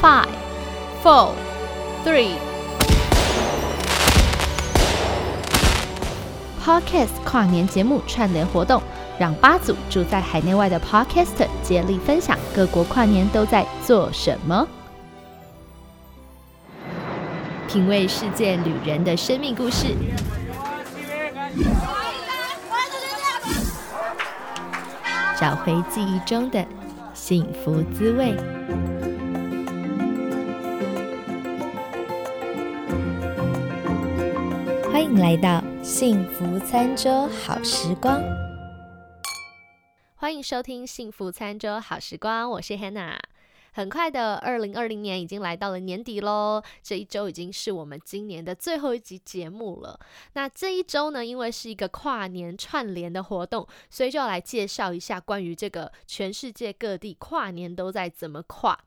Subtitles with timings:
[0.00, 0.28] Five,
[1.02, 1.34] four,
[2.06, 2.36] three.
[6.64, 8.82] Podcast 跨年节目串联活动，
[9.18, 14.66] 让八组住在海内外的 Podcaster 接力分享各国跨年都在做什么，
[17.68, 19.88] 品味世界旅人的生命故事。
[25.38, 26.64] 找回记忆中的
[27.12, 28.59] 幸福滋味。
[35.10, 38.22] 迎来到幸福餐桌好时光。
[40.14, 43.18] 欢迎收听幸福餐桌好时光，我是 Hannah。
[43.72, 46.62] 很快的，二零二零年已经来到了年底喽。
[46.80, 49.98] 这一周已经是我们今年的最后一集节目了。
[50.34, 58.78] 那这一周呢，因为是一个跨年串联的活动，所以就要来介绍一下关于这个全世界各地跨年都在怎么跨。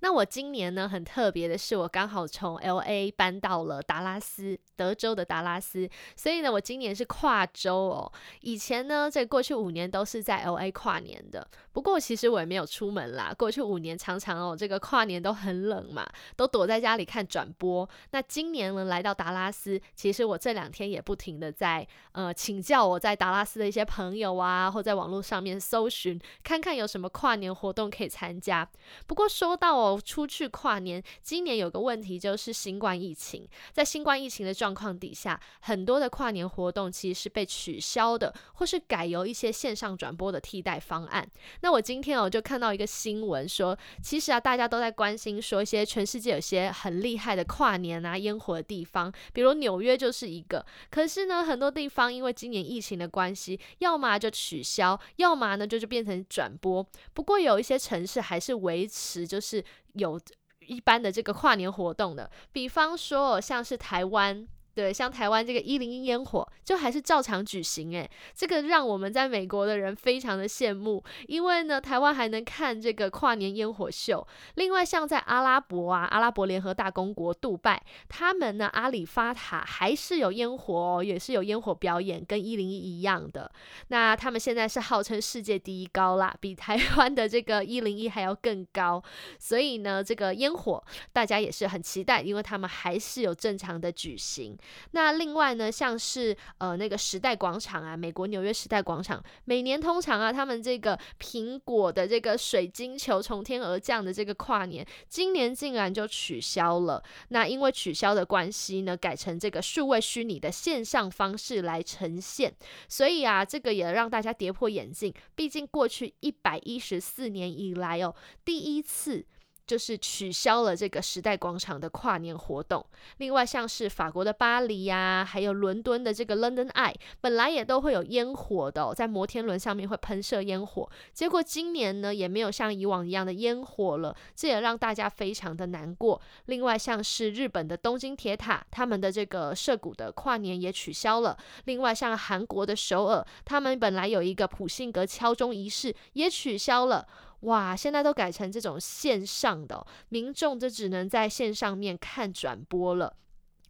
[0.00, 8.12] 那我今年呢很特别的是，我刚好从 L A 搬到了达拉斯，德州的达拉斯，所以呢，我今年是跨州哦。
[8.40, 13.34] 以前呢，这过去五年都是在 L A 跨年的，不过其实我也没有出门啦。
[13.36, 17.88] 过去五年常常哦，这个跨年都很冷嘛，都躲在家里看转播。
[18.10, 28.68] 那今年呢，来到达拉斯，其实我这两天也不停的在呃请教我在达拉斯的一些朋友啊，或在网络上面搜寻，看看有什么跨年活动可以参加。
[29.06, 33.48] 不过说到哦，出去跨年，今年有个问题就是新冠疫情。
[33.72, 41.24] 在新冠疫情的状况底下，很多的跨年活动其实是被取消的，或是改由一些线上转播的替代方案。
[41.60, 50.66] 那我今天哦就看到一个新闻说，其实啊大家都在关心说一些全世界有些很厉害的跨年啊烟火的地方，比如纽约就是一个。
[50.90, 56.84] 可是呢，很多地方因为今年疫情的关系，要么就取消，要么呢就是变成转播。
[57.14, 59.64] 不过有一些城市还是维持就是。
[59.94, 60.20] 有
[60.60, 64.46] 一般的这个跨年活动的，比方说像是台湾。
[64.78, 74.24] 对，像台湾这个一零一烟火，就还是照常举行诶，这个让我们在美国的人非常的羡慕，因为呢，台湾还能看这个跨年烟火秀。
[74.54, 83.50] 另外，像在阿拉伯啊，阿拉伯联合大公国杜拜，他们呢阿里发塔还是有烟火哦，也是有烟火表演，跟一零一一样的。
[83.88, 89.02] 那他们现在是号称世界第一高啦，比台湾的这个一零一还要更高。
[89.40, 90.80] 所以呢，这个烟火
[91.12, 94.56] 大家也是很期待，因为他们还是有正常的举行。
[94.92, 107.02] 那另外呢，像是呃那个时代广场啊，美国纽约时代广场，每年通常啊，他们这个苹果的这个水晶球从天而降的这个跨年，今年竟然就取消了。
[107.28, 112.54] 那因为取消的关系呢，改成这个数位虚拟的线上方式来呈现，
[112.88, 115.12] 所以啊，这个也让大家跌破眼镜。
[115.34, 118.14] 毕竟过去一百一十四年以来哦，
[118.44, 119.26] 第一次。
[119.68, 122.84] 就是取消了这个时代广场的跨年活动。
[123.18, 130.90] 另外，像是法国的巴黎呀，还有伦敦的这个 London Eye，本来也都会有烟火的，在摩天轮上面会喷射烟火。
[131.12, 136.18] 结果今年呢，也没有像以往一样的烟火了，这也让大家非常的难过。
[136.46, 141.36] 另外，像是日本的东京铁塔，他们的这个涉谷的跨年也取消了。
[141.66, 147.06] 另外，像韩国的首尔，他们本来有一个普信阁敲钟仪式，也取消了。
[147.40, 153.14] 哇，现在都改成这种线上的，民众就只能在线上面看转播了。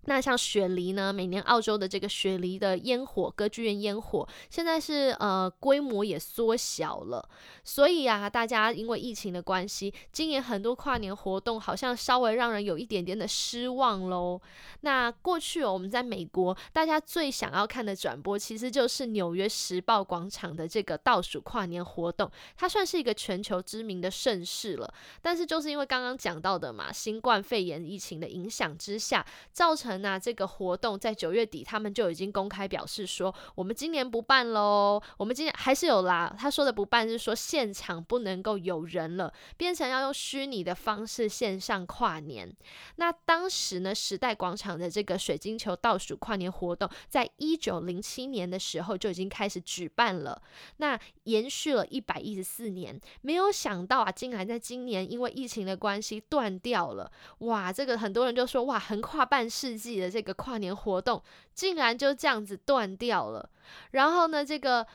[0.05, 1.13] 那像雪梨呢？
[1.13, 7.29] 每年澳洲的这个雪梨的烟火，歌剧院烟火，现在是呃规模也缩小了。
[7.63, 14.41] 所以啊，大家因为疫情的关系，今年很多跨年活动好像稍微让人有一点点的失望喽。
[14.81, 24.93] 那过去哦，我们在美国，大家最想要看的转播，其实就是纽约时报广场的这个倒数跨年活动，它算是一个全球知名的盛事了。
[25.21, 35.01] 但是就是因为刚刚讲到的嘛，新冠肺炎疫情的影响之下，造成那这个活动在九月底，他们就已经公开表示说，我们今年不办喽。
[35.17, 36.35] 我们今年还是有啦。
[36.39, 42.53] 他说的不办是说现场不能够有人了，变成要用虚拟的方式线上跨年。
[42.97, 50.43] 那当时呢，时代广场的这个水晶球倒数跨年活动，在一九零七年的时候就已经开始举办了，
[50.79, 53.01] 那延续了一百一十四年。
[53.23, 57.11] 没有想到啊，竟然在今年因为疫情的关系断掉了。
[57.39, 59.99] 哇，这个很多人就说哇，横跨半世自己。
[59.99, 61.21] 的这个跨年活动
[61.55, 63.51] 竟然就这样子断掉了，
[63.91, 64.87] 然后呢，这个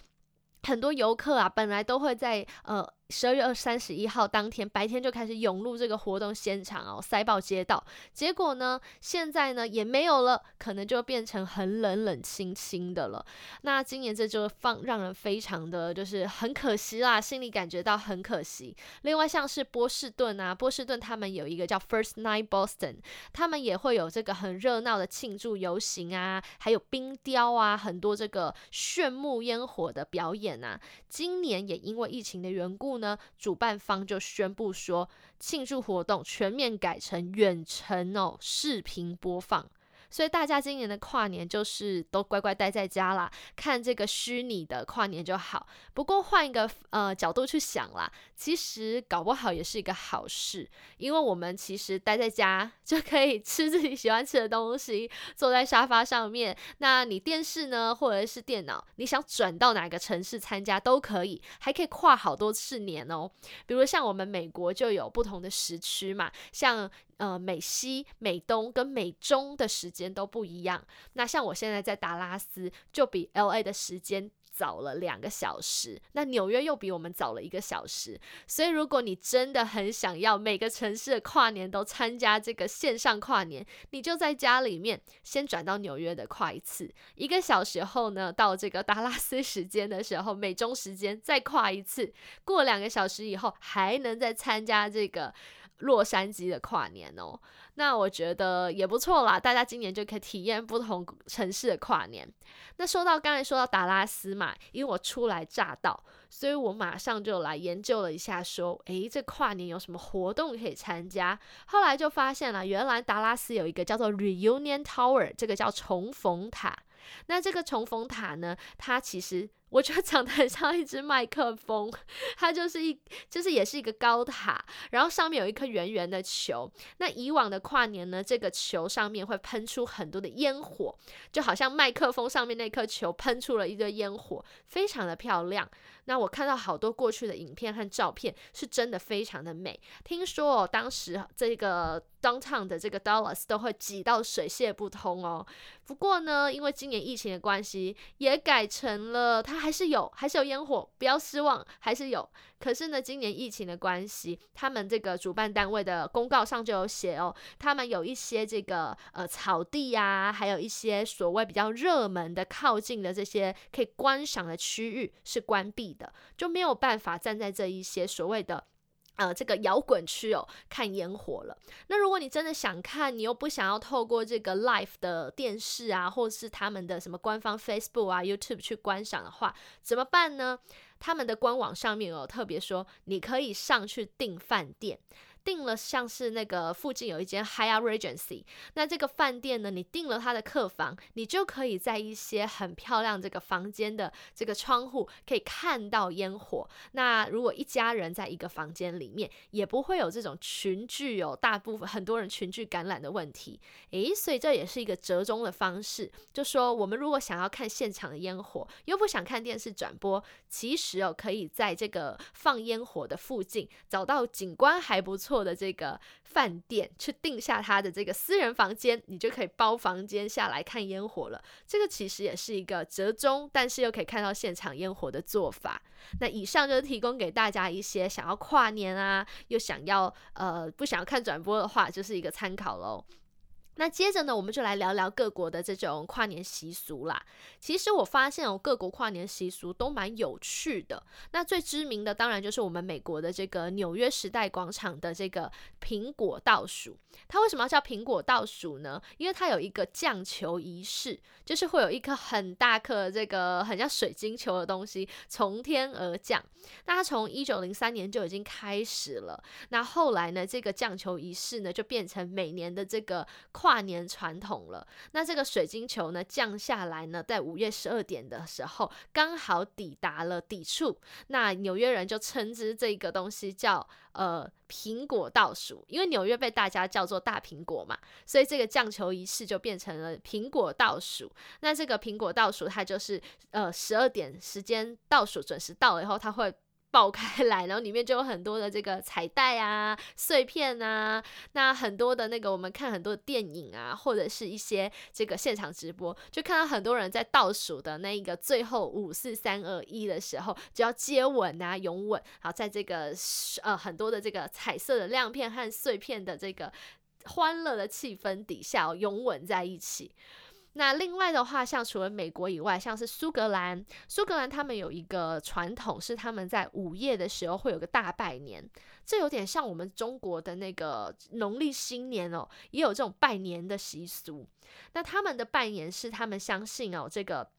[0.64, 7.84] 很多游客啊，本来都会在呃十二月二三十一号当天白天就开始涌入这个活动现场哦，塞爆街道。
[8.12, 13.24] 结果呢，现在呢也没有了，可能就变成很冷冷清清的了。
[13.62, 18.76] 那今年这就放让人非常的就是很可惜啦，心里感觉到很可惜。
[19.04, 22.96] 另外像是波士顿啊，波士顿他们有一个叫 First Night Boston，
[23.32, 30.80] 他们也会有这个很热闹的庆祝游行啊，还有冰雕啊，很多这个炫目烟火的表演啊。
[31.10, 32.93] 今年也因为疫情的缘故。
[32.98, 35.10] 呢，主办方就宣布说，
[35.40, 39.70] 庆祝活动全面改成远程哦，视频播放。
[40.10, 45.66] 所以大家今年的跨年就是都乖乖待在家啦，看这个虚拟的跨年就好。
[45.96, 48.12] 不过换一个呃角度去想啦，
[48.44, 56.54] 其实搞不好也是一个好事，因为我们其实待在家就可以 吃自己喜欢吃的东西，坐在沙发上面。
[56.80, 63.32] 那你电视呢，或者是电脑，你想转到哪个城市参加都可以，还可以跨好多次年哦。
[63.66, 66.92] 比如像我们美国就有不同的时区嘛，像。
[67.18, 70.84] 呃，美西、美东跟美中的时间都不一样。
[71.14, 76.00] 那像我现在在达拉斯，就比 L A 的时间早了两个小时。
[76.12, 78.20] 那纽约又比我们早了一个小时。
[78.48, 92.14] 所以，如果你真的很想要每个城市的跨年都参加这个线上跨年，你就在家里面先转到纽约的跨一次，一个小时后呢，到这个达拉斯时间的时候，美中时间再跨一次。
[92.46, 95.34] 过两个小时以后，还能再参加这个。
[95.80, 97.38] 洛杉矶的跨年哦，
[97.76, 99.40] 那我觉得也不错啦。
[99.40, 102.32] 大家今年就可以体验不同城市的跨年。
[102.78, 111.40] 那说到刚才说到达拉斯嘛，因为我初来乍到，所以我马上就来研究了一下，说，诶，这跨年有什么活动可以参加？
[111.68, 116.78] 后来就发现了，原来达拉斯有一个叫做 Reunion Tower，这个叫重逢塔。
[117.28, 119.50] 那这个重逢塔呢，它其实。
[119.74, 121.92] 我觉得长得很像一只麦克风，
[122.38, 126.72] 它就是一，就是也是一个高塔，然后上面有一颗圆圆的球。
[126.98, 130.96] 那以往的跨年呢，这个球上面会喷出很多的烟火，
[131.32, 135.68] 就好像麦克风上面那颗球喷出了一堆烟火，非常的漂亮。
[136.06, 139.80] 那我看到好多过去的影片和照片，是真的非常的美。
[140.04, 145.46] 听说哦，当时这个 downtown 的这个 Dallas 都会挤到水泄不通哦。
[145.86, 152.30] 不过呢，因为今年疫情的关系，也改成了它还是有，还是有烟火，不要失望，还是有。
[152.60, 168.66] 可是呢，今年疫情的关系，他们这个主办单位的公告上就有写哦，他们有一些这个呃草地呀，还有一些所谓比较热门的靠近的这些可以观赏的区域是关闭的，就没有办法站在这一些所谓的。
[169.16, 171.58] 呃，这个摇滚区哦，看烟火了。
[171.88, 180.58] 那如果你真的想看，你又不想要透过这个 live 的电视啊，或是他们的什么官方 Facebook 啊、YouTube 去观赏的话，怎么办呢？
[181.00, 184.98] 他们的官网上面哦特别说，你可以上去订饭店。
[185.44, 188.44] 订了像是那个附近有一间 Hyatt Regency，
[188.76, 196.70] 那这个饭店呢，你订了它的客房，你就可以在一些很漂亮这个房间的这个窗户可以看到烟火。
[196.94, 203.60] 那如果一家人在一个房间里面，也不会有这种群聚有大部分很多人群聚感染的问题。
[203.92, 215.33] 诶，所以这也是一个折中的方式，就说我们如果想要看现场的烟火，又不想看电视转播，其实哦，可以在这个放烟火的附近找到景观还不错。
[215.42, 221.42] 的这个饭店去订下他的这个私人房间，你就可以包房间下来看烟火了。
[221.66, 225.82] 这个其实也是一个折中，但是又可以看到现场烟火的做法。
[226.20, 233.02] 那以上就是提供给大家一些想要跨年啊，又想要呃不想要看转播的话，就是一个参考喽。
[233.76, 237.26] 那接着呢，我们就来聊聊各国的这种跨年习俗啦。
[237.60, 241.04] 其实我发现哦，各国跨年习俗都蛮有趣的。
[241.32, 245.52] 那最知名的当然就是我们美国的这个纽约时代广场的这个
[245.82, 246.98] 苹果倒数。
[247.28, 249.02] 它为什么要叫苹果倒数呢？
[249.18, 256.44] 因为它有一个降球仪式，就是会有一颗很大颗这个很像水晶球的东西从天而降。
[256.86, 259.44] 那它从一九零三年就已经开始了。
[259.70, 263.28] 那后来呢，这个降球仪式呢，就变成每年的这个。
[263.64, 271.00] 跨年传统了，那这个水晶球呢降下来呢，在五月十二点的时候，刚好抵达了底处。
[271.28, 281.32] 那纽约人就称之这个东西叫呃苹果倒数，因为纽约被大家叫做大苹果嘛，所以这个降球仪式就变成了苹果倒数。
[281.62, 286.54] 那这个苹果倒数，它就是呃十二点时间倒数准时到了以后，它会。
[286.94, 291.24] 爆开来，然后里面就有很多的这个彩带啊、 碎片啊，
[291.54, 303.12] 那很多的那个我们看很多电影啊，或者是一些这个现场直播，就看到很多人在倒数的那一个最后五四三二一的时候，就要接吻啊、拥吻，好，在这个
[303.64, 306.72] 呃很多的这个彩色的亮片和碎片的这个
[307.26, 310.12] 欢乐的气氛底下，拥吻在一起。
[310.74, 318.68] 那另外的话，像除了美国以外，像是苏格兰，苏格兰他们有一个传统，是他们在午夜的时候会有个大拜年，
[319.06, 324.48] 这有点像我们中国的那个农历新年哦，也有这种拜年的习俗。
[324.94, 327.50] 那他们的拜年是他们相信哦，这个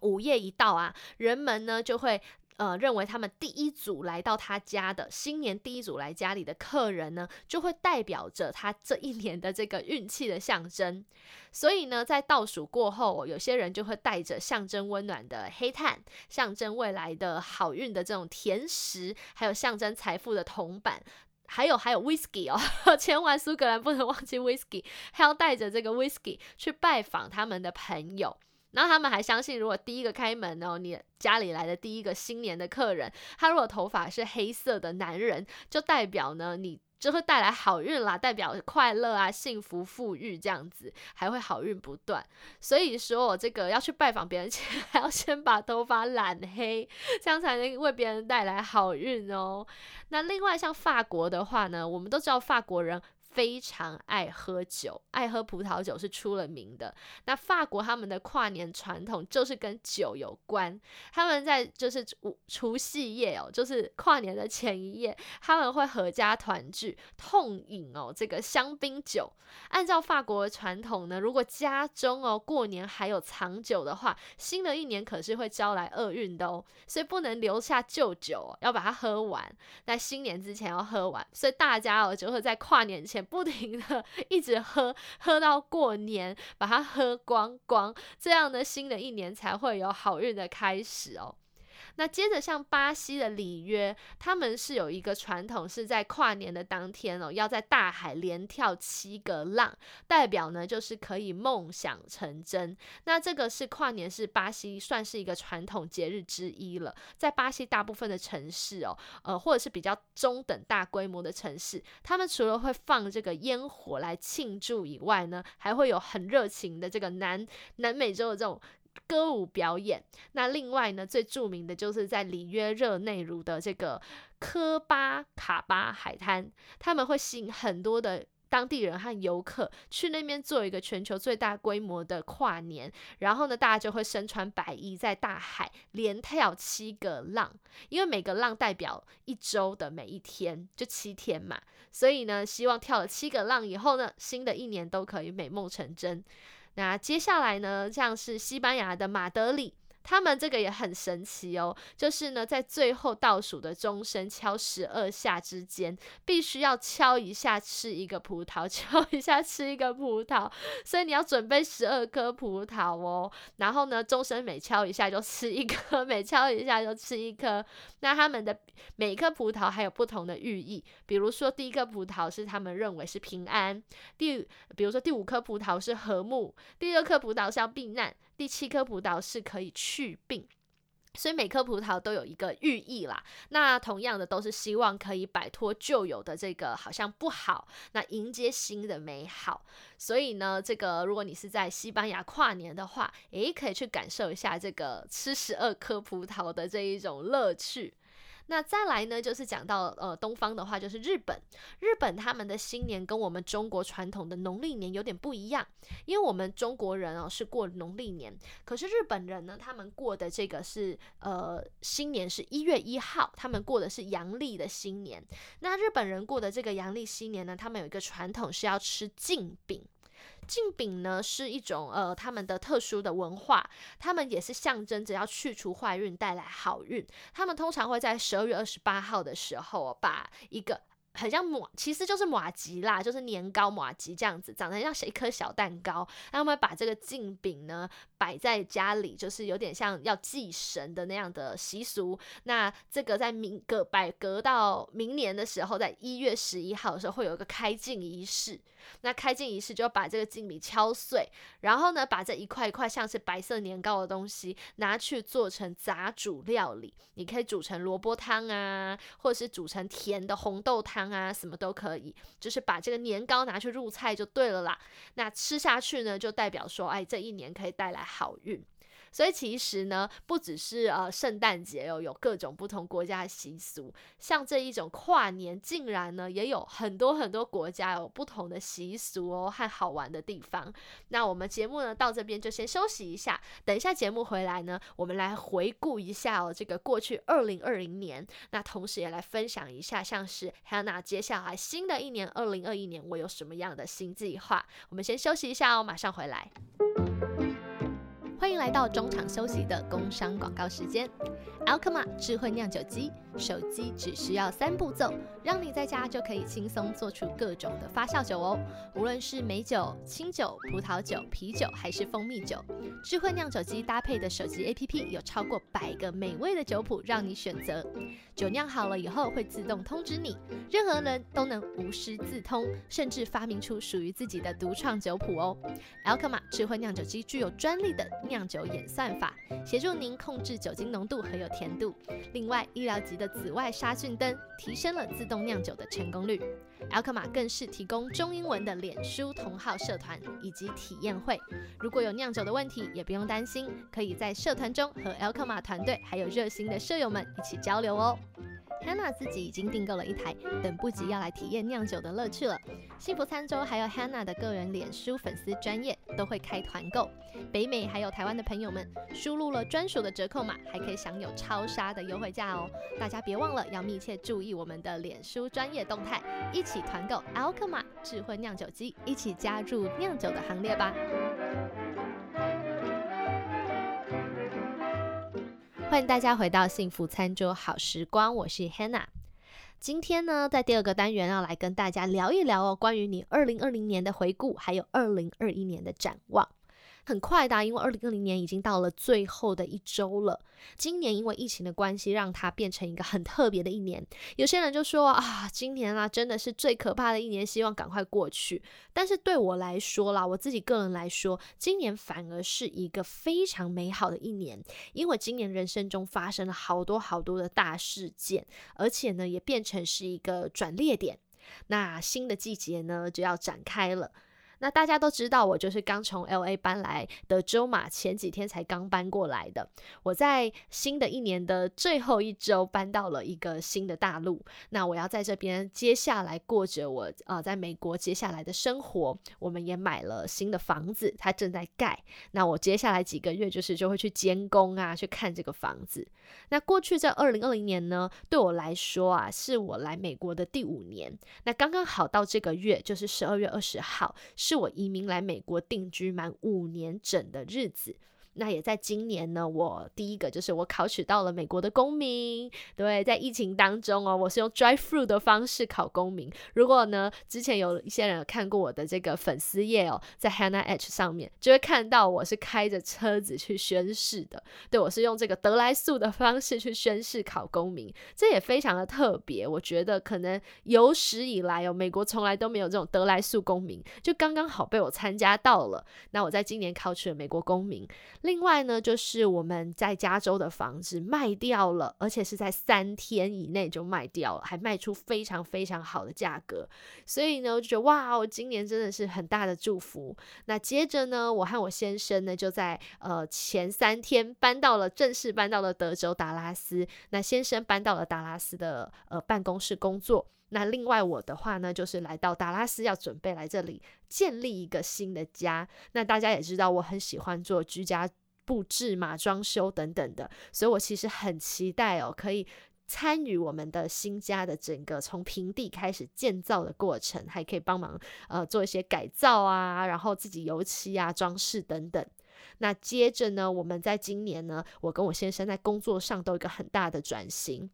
[0.00, 2.20] 午夜一到啊，人们呢就会。
[2.56, 11.04] 呃，认为他们第一组来到他家的新年第一组来家里的客人呢，就会代表着他这一年的这个运气的象征。
[11.50, 21.02] 所以呢，在倒数过后，有些人就会带着象征温暖的黑炭，象征未来的好运的这种甜食，还有象征财富的铜板，
[21.46, 22.58] 还有还有 whisky 哦，
[22.96, 28.36] 千万苏格兰不能忘记 whisky，还要带着这个 whisky 去拜访他们的朋友。
[28.72, 42.24] 然后他们还相信，如果第一个开门哦，你家里来的第一个新年的客人，他如果头发是黑色的男人，就代表呢，你就会带来好运啦，代表快乐啊、幸福、富裕这样子，还会好运不断。
[42.60, 46.88] 所以说我这个要去拜访别人 前，还要先把头发染黑，
[47.22, 49.66] 这样才能为别人带来好运哦。
[50.08, 53.00] 那另外像法国的话呢，我们都知道法国人。
[53.32, 56.94] 非常爱喝酒，爱喝葡萄酒是出了名的。
[57.24, 60.78] 那法国他们的跨年传统就是跟酒有关。
[61.12, 62.04] 他们在就是
[62.46, 69.32] 除夕夜哦，就是跨年的前一夜，他们会合家团聚，痛饮哦这个香槟酒。
[69.68, 79.50] 按照法国的传统呢，如果家中哦过年还有藏酒的话，新的一年可是会招来厄运的哦，所以不能留下旧酒，要把它喝完，
[79.84, 81.26] 在新年之前要喝完。
[81.32, 83.21] 所以大家哦就会在跨年前。
[83.24, 91.34] 不停的一直喝，喝到过年，把它喝光光，这样呢，新的一年才会有好运的开始哦。
[91.96, 102.76] 那接着像巴西的里约，他们是有一个传统，是在跨年的当天哦，要在大海连跳七个浪，代表呢就是可以梦想成真。
[103.04, 106.94] 那这个是跨年，是巴西算是一个传统节日之一了。
[107.16, 117.46] 在巴西大部分的城市哦，呃，或者是比较中等大规模的城市，他们除了会放这个烟火来庆祝以外呢，还会有很热情的这个南
[117.76, 118.60] 南美洲的这种。
[119.06, 124.00] 歌舞表演，那另外呢，最著名的就是在里约热内卢的这个
[124.38, 137.50] 科巴卡巴海滩，他们会吸引很多的当地人和游客去那边做一个全球最大规模的跨年，然后呢，大家就会身穿白衣在大海连跳七个浪，
[137.88, 146.22] 因为每个浪代表一周的每一天，就七天嘛，所以呢，希望跳了七个浪以后呢，新的一年都可以美梦成真。
[146.74, 149.74] 那接下来呢，像是西班牙的马德里。
[150.02, 160.50] 他们这个也很神奇哦，就是呢，在最后倒数的钟声敲十二下之间，必须要敲一下吃一个葡萄， 敲一下吃一个葡萄，
[160.84, 163.30] 所以你要准备十二颗葡萄哦。
[163.56, 167.64] 然后呢，钟声每敲一下就吃一颗， 每敲一下就吃一颗。
[168.00, 168.58] 那他们的
[168.96, 173.82] 每一颗葡萄还有不同的寓意，比如说第一颗葡萄是他们认为是平安，
[174.18, 178.14] 第比如说第五颗葡萄是和睦，第二颗葡萄是要避难。
[178.36, 180.46] 第七颗葡萄是可以去病，
[181.14, 183.22] 所以每颗葡萄都有一个寓意啦。
[183.50, 189.64] 那同样的都是希望可以摆脱旧有的这个好像不好，那迎接新的美好。
[189.98, 197.94] 所以呢，这个如果你是在西班牙跨年的话，诶，可以去感受一下这个吃十二颗葡萄的这一种乐趣。
[198.46, 201.40] 那再来呢，就是讲到呃东方的话，就是日本。
[201.80, 205.66] 日本他们的新年跟我们中国传统的农历年有点不一样，
[206.04, 215.22] 因为我们中国人哦是过农历年，可是日本人呢，他们过的这个是呃新年是一月一号，他们过的是阳历的新年。
[215.60, 219.82] 那日本人过的这个阳历新年呢，他们有一个传统是要吃禁饼。
[220.46, 223.64] 镜饼呢是一种呃他们的特殊的文化，
[223.98, 227.06] 他们也是象征着要去除坏运，带来好运。
[227.32, 230.80] 他们通常会在十二月二十八号的时候，把一个
[231.14, 236.06] 很像马，其实就是马吉啦，就是年糕马吉这样子，长得像一颗小蛋糕。
[236.30, 242.18] 他们把这个镜饼呢摆在家里，就是有点像要祭神的那样的习俗。
[242.44, 248.60] 那这个在明隔摆隔到明年的时候，在一月十一号的时候会有一个开镜仪式。
[249.02, 251.24] 那开镜仪式就把这个镜饼敲碎，
[251.60, 256.92] 然后呢，把这一块一块像是白色年糕的东西拿去做成杂煮料理。
[257.14, 262.14] 你可以煮成萝卜汤啊，或者是煮成甜的红豆汤啊，什么都可以。
[262.38, 264.78] 就是把这个年糕拿去入菜就对了啦。
[265.14, 268.64] 那吃下去呢，就代表说，哎，这一年可以带来好运。
[269.12, 280.72] 所以其实呢，不只是呃圣诞节哦，有各种不同国家的习俗，像这一种跨年，竟然呢也有很多很多国家有不同的习俗哦和好玩的地方。
[281.08, 294.64] 那我们节目呢到这边就先休息一下，等一下节目回来呢，我们来回顾一下哦这个过去二零二零年，那同时也来分享一下像是 Hannah 接下来新的一年二零二一年我有什么样的新计划。
[294.88, 296.50] 我们先休息一下哦，马上回来。
[298.42, 301.08] 欢迎来到中场休息的工商广告时间。
[301.64, 308.58] Alkma 智慧酿酒机，手机只需要三步骤，让你在家就可以轻松做出各种的发酵酒哦。
[308.96, 312.60] 无论是美酒、清酒、葡萄酒、啤酒，还是蜂蜜酒，
[313.04, 317.86] 智慧酿酒机搭配的手机 APP 有超过百个美味的酒谱让你选择。
[318.34, 320.36] 酒酿好了以后会自动通知你，
[320.68, 325.56] 任何人都能无师自通，甚至发明出属于自己的独创酒谱哦。
[326.04, 331.94] Alkma 智慧酿酒机具有专利的酿酒演算法，协助您控制酒精浓度和有甜度。
[332.32, 336.40] 另外，医疗级的紫外杀菌灯提升了自动酿酒的成功率。
[336.90, 341.40] Alkma 更是提供中英文的脸书同号社团以及体验会，
[341.78, 348.18] 如果有酿酒的问题，也不用担心，可以在社团中和 Alkma 团队还有热心的舍友们一起交流哦。
[348.84, 352.58] Hannah 自己已经订购了一台，等不及要来体验酿酒的乐趣了。
[352.98, 357.08] 幸福餐桌还有 Hannah 的个人脸书粉丝专业都会开团购，
[357.52, 362.68] 北美还有台湾的朋友们输入了专属的折扣码，还可以享有超杀的优惠价哦。
[362.98, 366.20] 大家别忘了要密切注意我们的脸书专业动态，
[366.52, 370.94] 一起起团购 Alkma 智慧酿酒机，一起加入酿酒的行列吧。
[375.90, 379.04] 欢迎大家回到幸福餐桌好时光，我是 Hannah。
[379.78, 386.48] 今天呢，在第二个单元要来跟大家聊一聊哦，关于你二零二零年的回顾，还有二零二一年的展望。
[387.04, 390.40] 很快的，因为二零二零年已经到了最后的一周了。
[390.76, 394.06] 今年因为疫情的关系，让它变成一个很特别的一年。
[394.36, 398.62] 有些人就说啊，今年啊真的是最可怕的一年，希望赶快过去。
[398.92, 411.18] 但是对我来说啦，我自己个人来说，今年反而是一个非常美好的一年，因为今年人生中发生了好多好多的大事件，而且呢也变成是一个转捩点。
[411.66, 414.12] 那新的季节呢就要展开了。
[414.62, 419.68] 那大家都知道，我就是刚从 L A 搬来德州嘛，前几天才刚搬过来的。
[420.04, 429.18] 我在新的一年的最后一周搬到了一个新的大陆，那我要在这边接下来过着我呃在美国接下来的生活。
[429.40, 432.00] 我们也买了新的房子，它正在盖。
[432.30, 436.06] 那我接下来几个月就是就会去监工啊，去看这个房子。
[436.50, 441.12] 那过去这二零二零年呢，对我来说啊，是我来美国的第五年。
[441.42, 444.14] 那刚刚好到这个月，就是十二月二十号。
[444.52, 447.96] 是我移民来美国定居满五年整的日子。
[448.34, 452.50] 那也在今年呢，我第一个就是我考取到了美国的公民。
[452.74, 456.32] 对，在疫情当中哦，我是用 drive through 的方式考公民。
[456.54, 464.42] 如果呢，之前有一些人看过我的这个粉丝页哦，在 Hannah H 上面就会看到我是开着车子去宣誓的。
[464.70, 469.46] 对我是用这个德来速的方式去宣誓考公民，这也非常的特别。
[469.46, 475.84] 我觉得可能有史以来哦，美国从来都没有这种德来速公民，就刚刚好被我参加到了。
[476.12, 477.86] 那我在今年考取了美国公民。
[478.22, 486.68] 另外呢，就是我们在加州的房子卖掉了，而且是在三天以内就卖掉了，还卖出非常非常好的价格。
[487.04, 490.16] 所以呢，我就觉得哇，我今年真的是很大的祝福。
[490.46, 496.86] 那接着呢，我和我先生呢，就在呃前三天搬到了正式搬到了德州达拉斯。
[497.10, 500.26] 那先生搬到了达拉斯的呃办公室工作。
[500.52, 505.66] 那另外我的话呢，就是来到达拉斯，要准备来这里建立一个新的家。
[505.92, 508.08] 那大家也知道，我很喜欢做居家
[508.44, 512.46] 布置嘛，装修等等的，所以我其实很期待哦，可以
[512.86, 522.04] 参与我们的新家的整个从平地开始建造的过程，还可以帮忙呃做一些改造啊，然后自己油漆啊、装饰等等。
[522.58, 527.70] 那接着呢，我们在今年呢，我跟我先生在工作上都有一个很大的转型。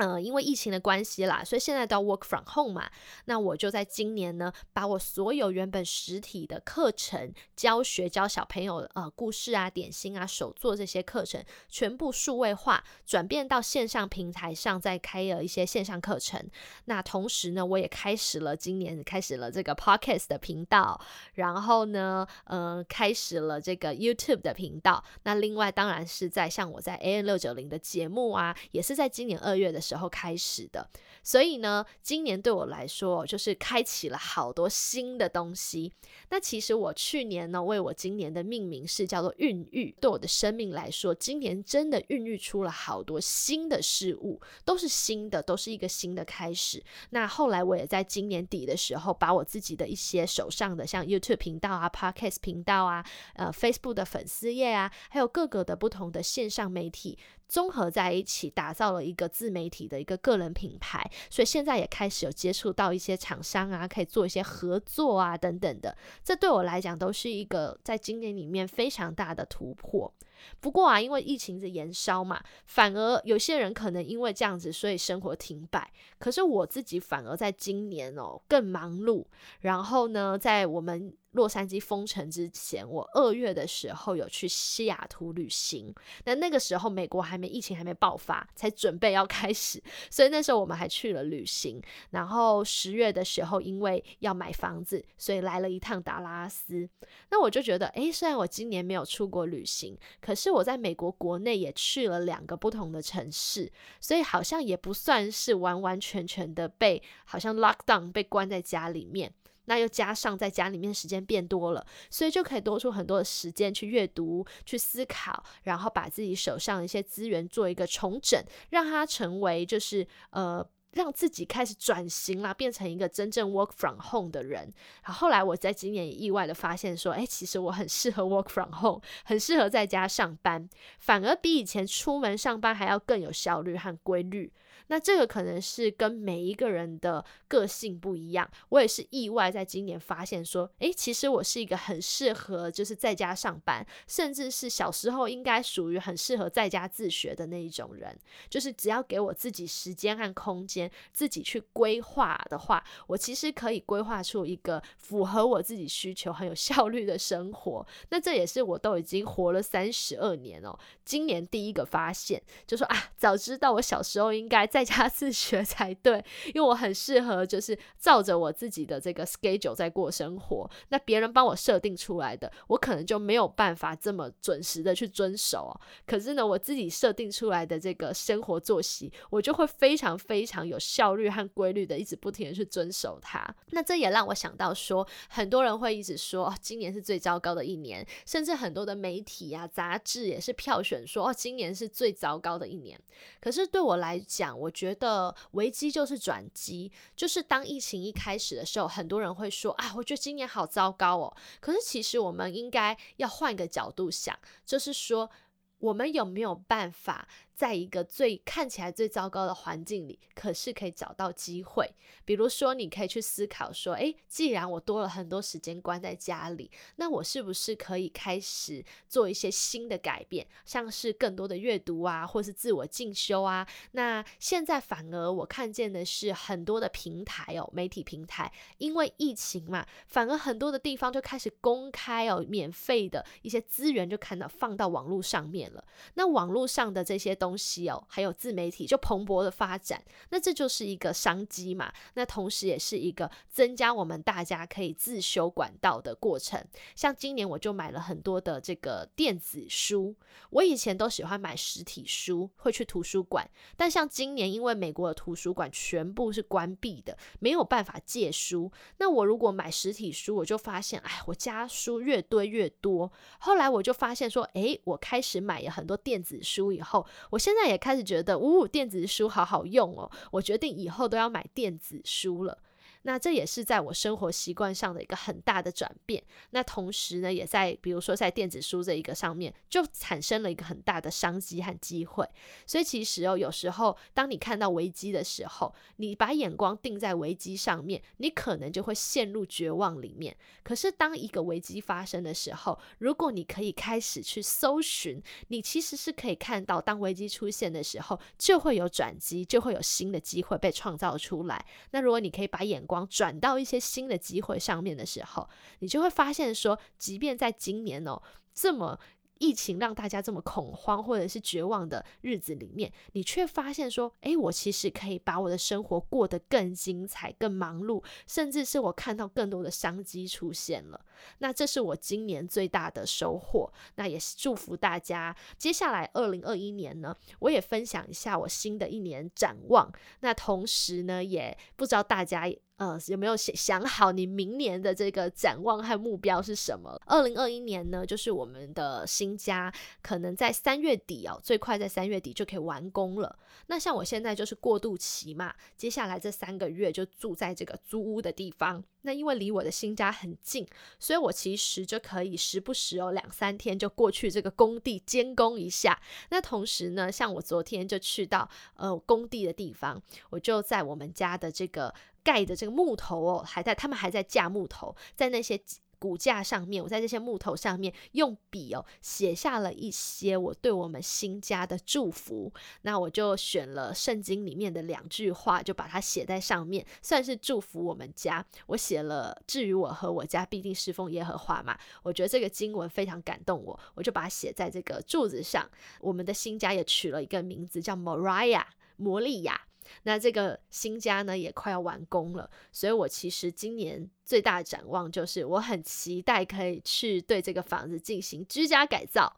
[0.00, 2.90] 呃，因为疫情的关系啦，所以现在都 work from home 嘛。
[3.26, 16.42] 那我就在今年呢，把我所有原本实体的课程教学教小朋友呃故事啊、点心啊、手作这些课程，全部数位化，转变到线上平台上，再开了一些线上课程。
[16.86, 20.98] 那同时呢，我也开始了今年开始了这个 podcast 的频道，
[21.34, 25.04] 然后呢，呃，开始了这个 YouTube 的频道。
[25.24, 30.00] 那另外当然是在像我在 AN 六九零的节目啊，也是在今年二月的时。
[30.00, 30.88] 候开始的，
[31.22, 35.92] 所以呢，今年对我来说就是开启了好多新的东西。
[36.30, 39.94] 那其实我去年呢，为我今年的命名是叫做孕育。
[40.00, 46.82] 对我的生命来说，今年真的孕育出了好多新的事物，都是新的，都是一个新的开始。
[47.10, 57.18] 那后来我也在今年底的时候，把我自己的一些手上的像 YouTube 频道啊、Podcast 频道啊、呃 Facebook 的粉丝页啊，还有各个的不同的线上媒体。
[57.50, 65.96] 综合在一起，打造了一个自媒体的一个个人品牌，所以现在也开始有接触到一些厂商啊，可以做一些合作啊等等的。
[66.22, 70.14] 这对我来讲都是一个在今年里面非常大的突破。
[70.60, 75.92] 不过啊，因为疫情的延烧嘛，反而有些人可能因为这样子，所以生活停摆。
[76.18, 79.26] 可是我自己反而在今年哦更忙碌。
[79.60, 85.94] 然后呢，在我们洛杉矶封城之前，我二月的时候有去西雅图旅行。
[86.24, 91.80] 那那个时候美国还没疫情还没爆发，才准备要开始，所以那时候我们还去了旅行。
[92.10, 96.88] 然后十月的时候，因为要买房子，所以来了一趟达拉斯。
[97.30, 109.32] 那我就觉得，诶，虽然我今年没有出国旅行，可是我在美国国内也去了两个不同的城市，所以好像也不算是完完全全的被好像 lock down 被关在家里面。
[109.70, 120.68] 那又加上在家里面时间变多了，所以就可以多出很多的时间去阅读、去思考，然后把自己手上的一些资源做一个重整，让它成为就是呃。
[120.94, 124.62] 让自己开始转型啦，变成一个真正 work from home 的人。
[125.04, 134.52] 然后后来我在今年也意外的发现说，哎，其实我很适合 work from home，很适合在家上班，反而比以前出门上班还要更有效率和规律。
[134.90, 138.50] 那这个可能是跟每一个人的个性不一样。
[138.70, 148.18] 我也是意外在今年发现说，诶，其实我是一个很适合就是在家上班，甚至是小时候应该属于很适合在家自学的那一种人。
[148.48, 157.86] 就是只要给我自己时间和空间，自己去规划的话，我其实可以规划出一个符合我自己需求、很有效率的生活。
[158.08, 164.79] 那这也是我都已经活了三十二年哦，今年第一个发现，就说啊，早知道我小时候应该在。
[164.80, 170.70] 在家自学才对，因为我很适合就是照着我自己的这个 schedule 在过生活。
[170.88, 175.78] 那别人帮我设定出来的，我可能就没有办法这么准时的去遵守。
[176.06, 183.54] 可是呢，我自己设定出来的这个生活作息，我就会非常非常有效率和规律的，一直不停的去遵守它。
[183.72, 192.98] 那这也让我想到说，很多人会一直说，今年是最糟糕的一年，甚至很多的媒体啊、杂志也是票选说，哦，今年是最糟糕的一年。
[193.42, 201.36] 可是对我来讲，我觉得危机就是转机，就是当疫情一开始的时候，很多人会说啊，我觉得今年好糟糕哦。
[201.60, 205.30] 可是其实我们应该要换个角度想，就是说
[205.78, 207.28] 我们有没有办法？
[207.60, 211.86] 在一个最看起来最糟糕的环境里，可是可以找到机会。
[212.24, 223.68] 比如说，你可以去思考说：，诶，既然我多了很多时间关在家里，那我是不是可以开始做一些新的改变，像是更多的阅读啊，或是自我进修啊？
[223.90, 235.84] 那现在反而我看见的是很多的平台哦，媒体平台，因为疫情嘛，反而很多的地方就开始公开哦，免费的一些资源就看到放到网络上面了。
[236.14, 241.92] 那网络上的这些东东西哦，还有自媒体就蓬勃的发展，那这就是一个商机嘛。
[242.14, 246.64] 那同时也是一个增加我们大家可以自修管道的过程。
[246.94, 250.14] 像今年我就买了很多的这个电子书，
[250.50, 253.50] 我以前都喜欢买实体书，会去图书馆。
[253.76, 258.70] 但像今年，因为美国的图书馆全部是关闭的，没有办法借书。
[258.98, 263.10] 那我如果买实体书，我就发现，哎，我家书越堆越多。
[263.40, 267.39] 后来我就发现说，哎，我开始买了很多电子书以后，我。
[267.40, 270.10] 现在也开始觉得，呜，电子书好好用哦！
[270.30, 272.58] 我决定以后都要买电子书了。
[273.02, 276.22] 那这也是在我生活习惯上的一个很大的转变。
[276.50, 282.28] 那同时呢，也在比如说在电子书这一个上面，就产生了一个很大的商机和机会。
[282.66, 290.36] 所以其实哦，有时候当你看到危机的时候，你把眼光定在危机上面，你可能就会陷入绝望里面。
[290.62, 301.64] 可是当一个危机发生的时候，如果你可以开始去搜寻，你其实是可以看到，当危机出现的时候，就会有转机，就会有新的机会被创造出来。
[301.92, 305.48] 那如果你可以把眼光转到一些新的机会上面的时候，
[305.78, 308.20] 你就会发现说，即便在今年哦
[308.52, 308.98] 这么。
[309.42, 321.06] 疫情让大家这么恐慌或者是绝望的日子里面，你却发现说，诶，我其实可以把我的生活过得更精彩、更忙碌，甚至是我看到更多的商机出现了。
[321.38, 323.72] 那这是我今年最大的收获。
[323.94, 329.90] 那也是祝福大家，接下来二零二一年呢，我也分享一下我新的一年展望。
[330.20, 332.46] 那同时呢，也不知道大家。
[332.80, 336.98] 呃，有没有想想好你明年的这个展望和目标是什么？
[337.04, 343.38] 二零二一年呢，就是我们的新家，可能在三月底哦，最快在三月底就可以完工了。
[343.66, 348.82] 那像我现在就是过渡期嘛，接下来这三个月就住在这个租屋的地方。
[349.02, 350.66] 那因为离我的新家很近，
[350.98, 355.98] 所以我其实就可以时不时哦两三天就过去这个工地监工一下。
[356.30, 365.60] 那同时呢，像我昨天就去到呃工地的地方，我就在我们家的这个盖的这个木头哦，还在他们还在架木头，在那些。
[366.00, 372.50] 骨架上面，我在这些木头上面用笔哦写下了一些我对我们新家的祝福。
[372.80, 378.42] 那我就选了圣经里面的两句话，就把它写在上面，算是祝福我们家。
[378.68, 385.70] 我写了“至于我和我家必定侍奉耶和华”嘛，我觉得这个经文非常感动我，我就把它写在这个柱子上。
[386.00, 388.64] 我们的新家也取了一个名字叫 Maria
[388.96, 389.66] 摩利亚。
[390.02, 399.36] 那这个新家呢也快要完工了，所以我其实今年最大的展望就是我很期待可以去对这个房子进行居家改造。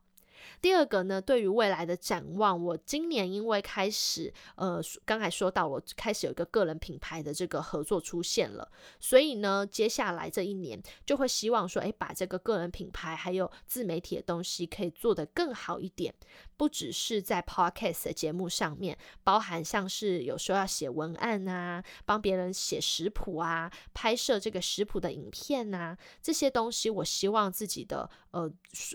[0.60, 8.68] 第二个呢，对于未来的展望，我今年因为开始，呃，刚才说到我开始有一个个人品牌的这个合作出现了，
[9.00, 16.12] 所以呢，接下来这一年就会希望说，诶，把这个个人品牌还有自媒体的东西可以做得更好一点，
[16.62, 28.48] 不只是在 podcast 的节目上面，包含像是有时候要写文案啊，帮别人写食谱啊，拍摄这个食谱的影片啊，这些东西，我希望自己的呃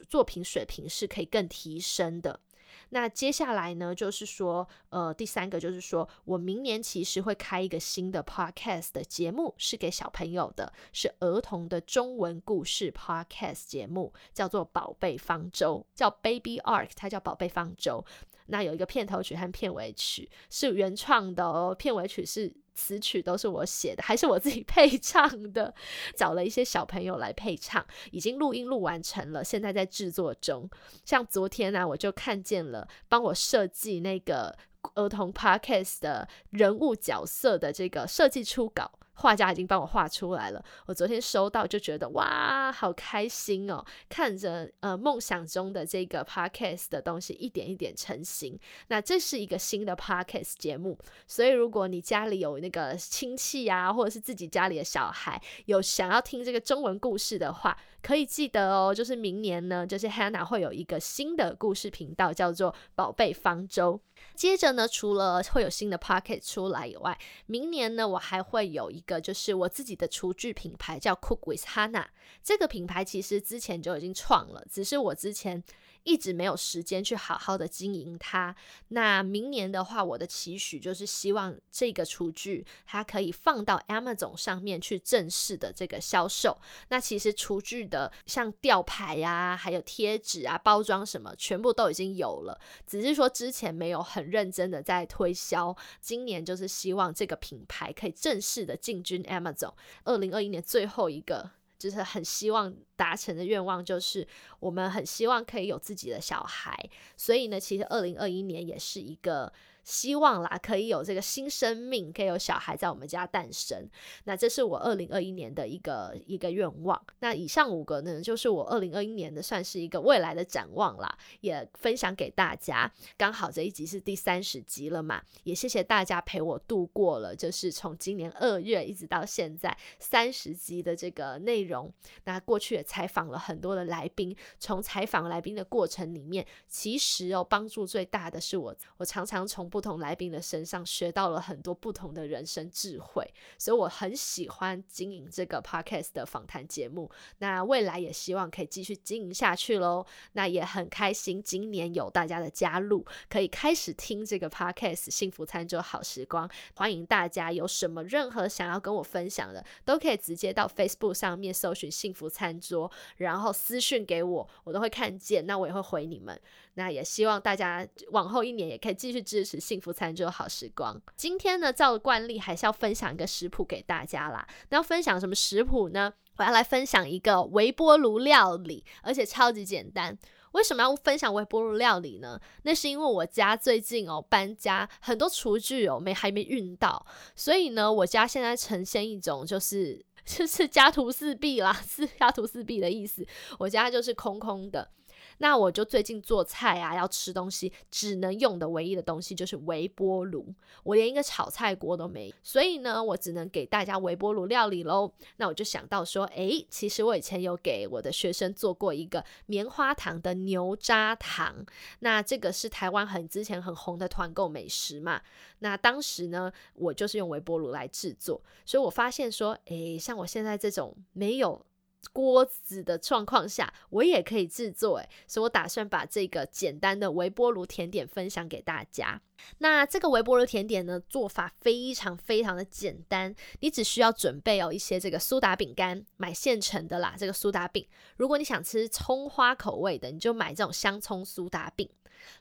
[0.08, 1.45] 作品水平是可以更。
[1.58, 2.41] 提升的，
[2.89, 18.06] 那接下来呢，就是说，呃，第三个就是说我明年其实会开一个新的 podcast 的节目，是给小朋友的，是儿童的中文故事 podcast 节目，叫做《宝贝方舟》，叫 Baby Ark，它叫《宝贝方舟》。
[18.47, 22.53] 那有一个片头曲和片尾曲是原创的哦，片尾曲是。
[22.79, 25.73] 词曲都是我写的，还是我自己 配唱的？
[26.15, 30.69] 找了一些小朋友来配唱，已经录音录完成了，现在在制作中。
[31.03, 34.55] 像昨天呢，我就看见了帮我设计那个
[34.93, 38.91] 儿童 podcast 的人物角色的这个设计初稿。
[39.17, 43.84] 画家已经帮我画出来了，我昨天收到就觉得哇，好开心哦！
[44.08, 48.58] 看着呃梦想中的这个 podcast 的东西一点一点成型。
[48.89, 57.77] 那这是一个新的 podcast 节目，所以如果你家里有那个亲戚呀，或者是自己家里的小孩有想要听这个中文故事的话，
[58.08, 64.00] 可以记得哦，就是明年呢，就是 Hannah 会有一个新的故事频道，叫做宝贝方舟。
[64.34, 72.06] 接着呢，除了会有新的 Pocket 出来以外，明年呢，我还会有一个，就是我自己的厨具品牌，叫 Cook with Hannah。
[72.41, 75.62] 这个品牌其实之前就已经创了，只是我之前。
[76.08, 78.56] 一直没有时间去好好的经营它。
[78.88, 86.58] 那明年的话，我的期许就是希望这个厨具它可以放到 Amazon 上面去正式的这个销售。
[86.88, 95.76] 那其实厨具的像吊牌呀，还有贴纸啊、包装什么，全部都已经有了，只是说之前没有很认真的在推销。
[96.00, 99.74] 今年就是希望这个品牌可以正式的进军 Amazon。
[100.06, 101.57] 二零二一年最后一个。
[101.78, 104.28] 就是很希望达成的愿望，就是
[104.60, 106.78] 我们很希望可以有自己的小孩，
[107.16, 109.52] 所以呢，其实二零二一年也是一个。
[109.88, 113.89] 希望啦，可以有这个新生命，可以有小孩在我们家诞生。
[114.26, 117.02] 那这是我二零二一年的一个一个愿望。
[117.19, 122.91] 那以上五个呢，就是我二零二一年的算是一个未来的展望啦，也分享给大家。
[123.17, 131.89] 刚好这一集是第三十集了嘛，也谢谢大家陪我度过了，就是从今年二月一直到现在三十集的这个内容。
[132.26, 139.77] 那过去也采访了很多的来宾，从采访来宾的过程里面，其实哦，帮助最大的是我，我常常从不。
[139.78, 143.24] 不同来宾的身上学到了很多不同的人生智慧，
[143.60, 147.08] 所以我很喜欢经营这个 podcast 的访谈节目。
[147.38, 150.04] 那未来也希望可以继续经营下去喽。
[150.32, 156.50] 那也很开心，今年有大家的加入，可以开始听这个 podcast《幸福餐桌好时光》。
[156.76, 165.46] 欢迎大家有什么任何想要跟我分享的，都可以直接到 Facebook 上面搜寻“幸福餐桌”，然后私讯给我，我都会看见。
[165.46, 166.42] 那我也会回你们。
[166.78, 171.02] 那也希望大家往后一年也可以继续支持幸福餐桌好时光。
[171.16, 174.48] 今天呢，照惯例还是要分享一个食谱给大家啦。
[174.70, 176.13] 那要分享什么食谱呢？
[176.38, 180.16] 我要来分享一个微波炉料理，而且超级简单。
[180.52, 182.40] 为什么要分享微波炉料理呢？
[182.62, 187.04] 那是因为我家最近哦搬家，很多厨具哦没还没运到，
[187.36, 193.26] 所以呢，我家现在呈现一种就是 就是家徒四壁啦， 是家徒四壁的意思。
[193.58, 194.92] 我家就是空空的。
[195.39, 205.12] 那我就最近做菜啊，要吃东西，只能用的唯一的东西就是微波炉，我连一个炒菜锅都没，所以呢，我只能给大家微波炉料理喽。
[205.38, 211.65] 那我就想到说，诶，其实我以前有给我的学生做过一个棉花糖的牛轧糖，
[212.00, 215.21] 那这个是台湾很之前很红的团购美食嘛。
[215.60, 221.66] 那当时呢，我就是用微波炉来制作，所以我发现说，诶，像我现在这种没有。
[222.12, 229.22] 锅子的状况下，我也可以制作诶，所以我打算把这个简单的微波炉甜点分享给大家。
[229.60, 237.15] 那这个微波炉甜点呢，做法非常非常的简单，你只需要准备哦一些这个苏打饼干，买现成的啦。
[237.17, 241.89] 这个苏打饼，如果你想吃葱花口味的，你就买这种香葱苏打饼。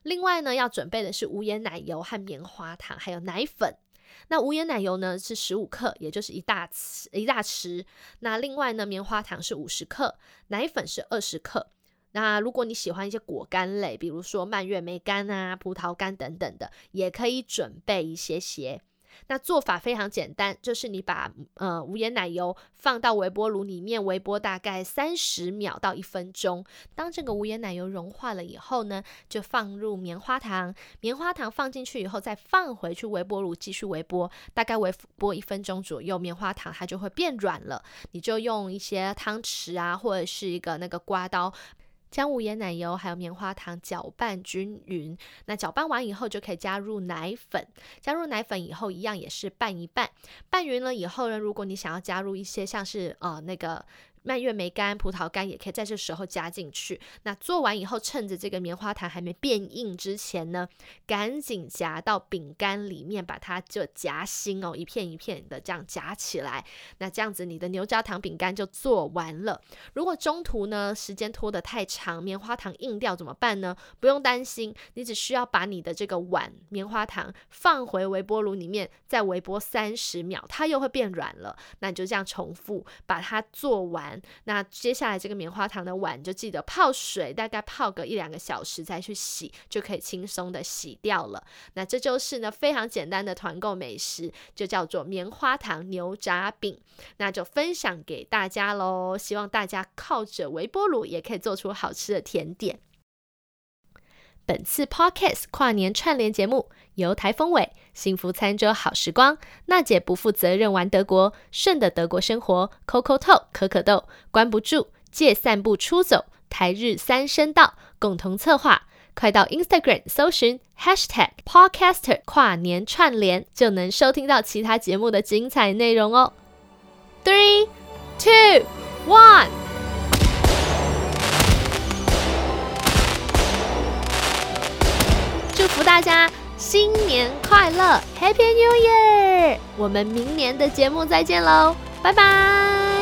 [0.02, 3.76] 另外呢，要准备的是无盐奶油和棉花糖，还有奶粉。
[4.28, 7.84] 那无盐奶油呢是十五克，也就是一大匙一大匙。
[8.20, 11.68] 那另外呢，棉花糖是五十克，奶粉是二十克。
[12.12, 18.80] 那如果你喜欢一些果干类，比如说蔓越莓干啊、葡萄干等等的，也可以准备一些些。
[19.28, 26.64] 那做法非常简单，就是你把呃无盐奶油放到微波炉里面微波大概三十秒到一分钟。
[26.94, 37.82] 当这个无盐奶油融化了以后呢，就放入棉花糖，棉花糖放进去以后再放回去微波炉继续微波，大概微波一分钟左右，棉花糖它就会变软了。
[38.12, 41.52] 你就用一些汤匙啊，或者是一个那个刮刀。
[42.16, 47.68] 将无盐奶油还有棉花糖搅拌均匀，那搅拌完以后就可以加入奶粉。
[48.00, 50.08] 加入奶粉以后，一样也是拌一拌。
[50.48, 53.84] 拌匀了以后呢，如果你想要加入一些像是呃那个。
[54.26, 57.00] 蔓越莓干、葡萄干也可以在这时候加进去。
[57.22, 60.68] 那做完以后，趁着这个棉花糖还没变硬之前呢，
[61.06, 66.64] 赶紧夹到饼干里面，把它就夹心哦，一片一片的这样夹起来。
[66.98, 69.62] 那这样子，你的牛轧糖饼干就做完了。
[69.94, 73.76] 如果中途呢时间拖得太长，棉花糖硬掉怎么办呢？
[74.00, 81.56] 不用担心，你只需要把你的这个碗棉花糖放回微波炉里面，再微波三十秒，它又会变软了。
[81.78, 84.15] 那你就这样重复把它做完。
[84.44, 91.44] 那接下来这个棉花糖的碗就记得泡水，大概泡个一两个小时再去洗，就可以轻松的洗掉了。
[91.74, 96.80] 那这就是呢非常简单的团购美食，就叫做棉花糖牛轧饼。
[97.18, 102.80] 那就分享给大家喽，希望大家靠着微波炉也可以做出好吃的甜点。
[104.46, 118.82] 本次 Podcast 跨年串联节目由台风尾幸福餐桌好时光娜姐不负责任玩德国顺的德国生活 Coco 透可可豆关不住借散步出走台日三声道共同策划，
[119.14, 126.34] 快到 Instagram 搜寻 Hashtag Podcaster 跨年串联就能收听到其他节目的精彩内容哦。
[127.24, 127.66] Three,
[128.18, 128.66] two,
[129.08, 129.48] one.
[135.54, 136.30] 祝福大家
[136.68, 139.58] 新年快乐，Happy New Year！
[139.76, 142.95] 我们明年的节目再见喽，拜拜。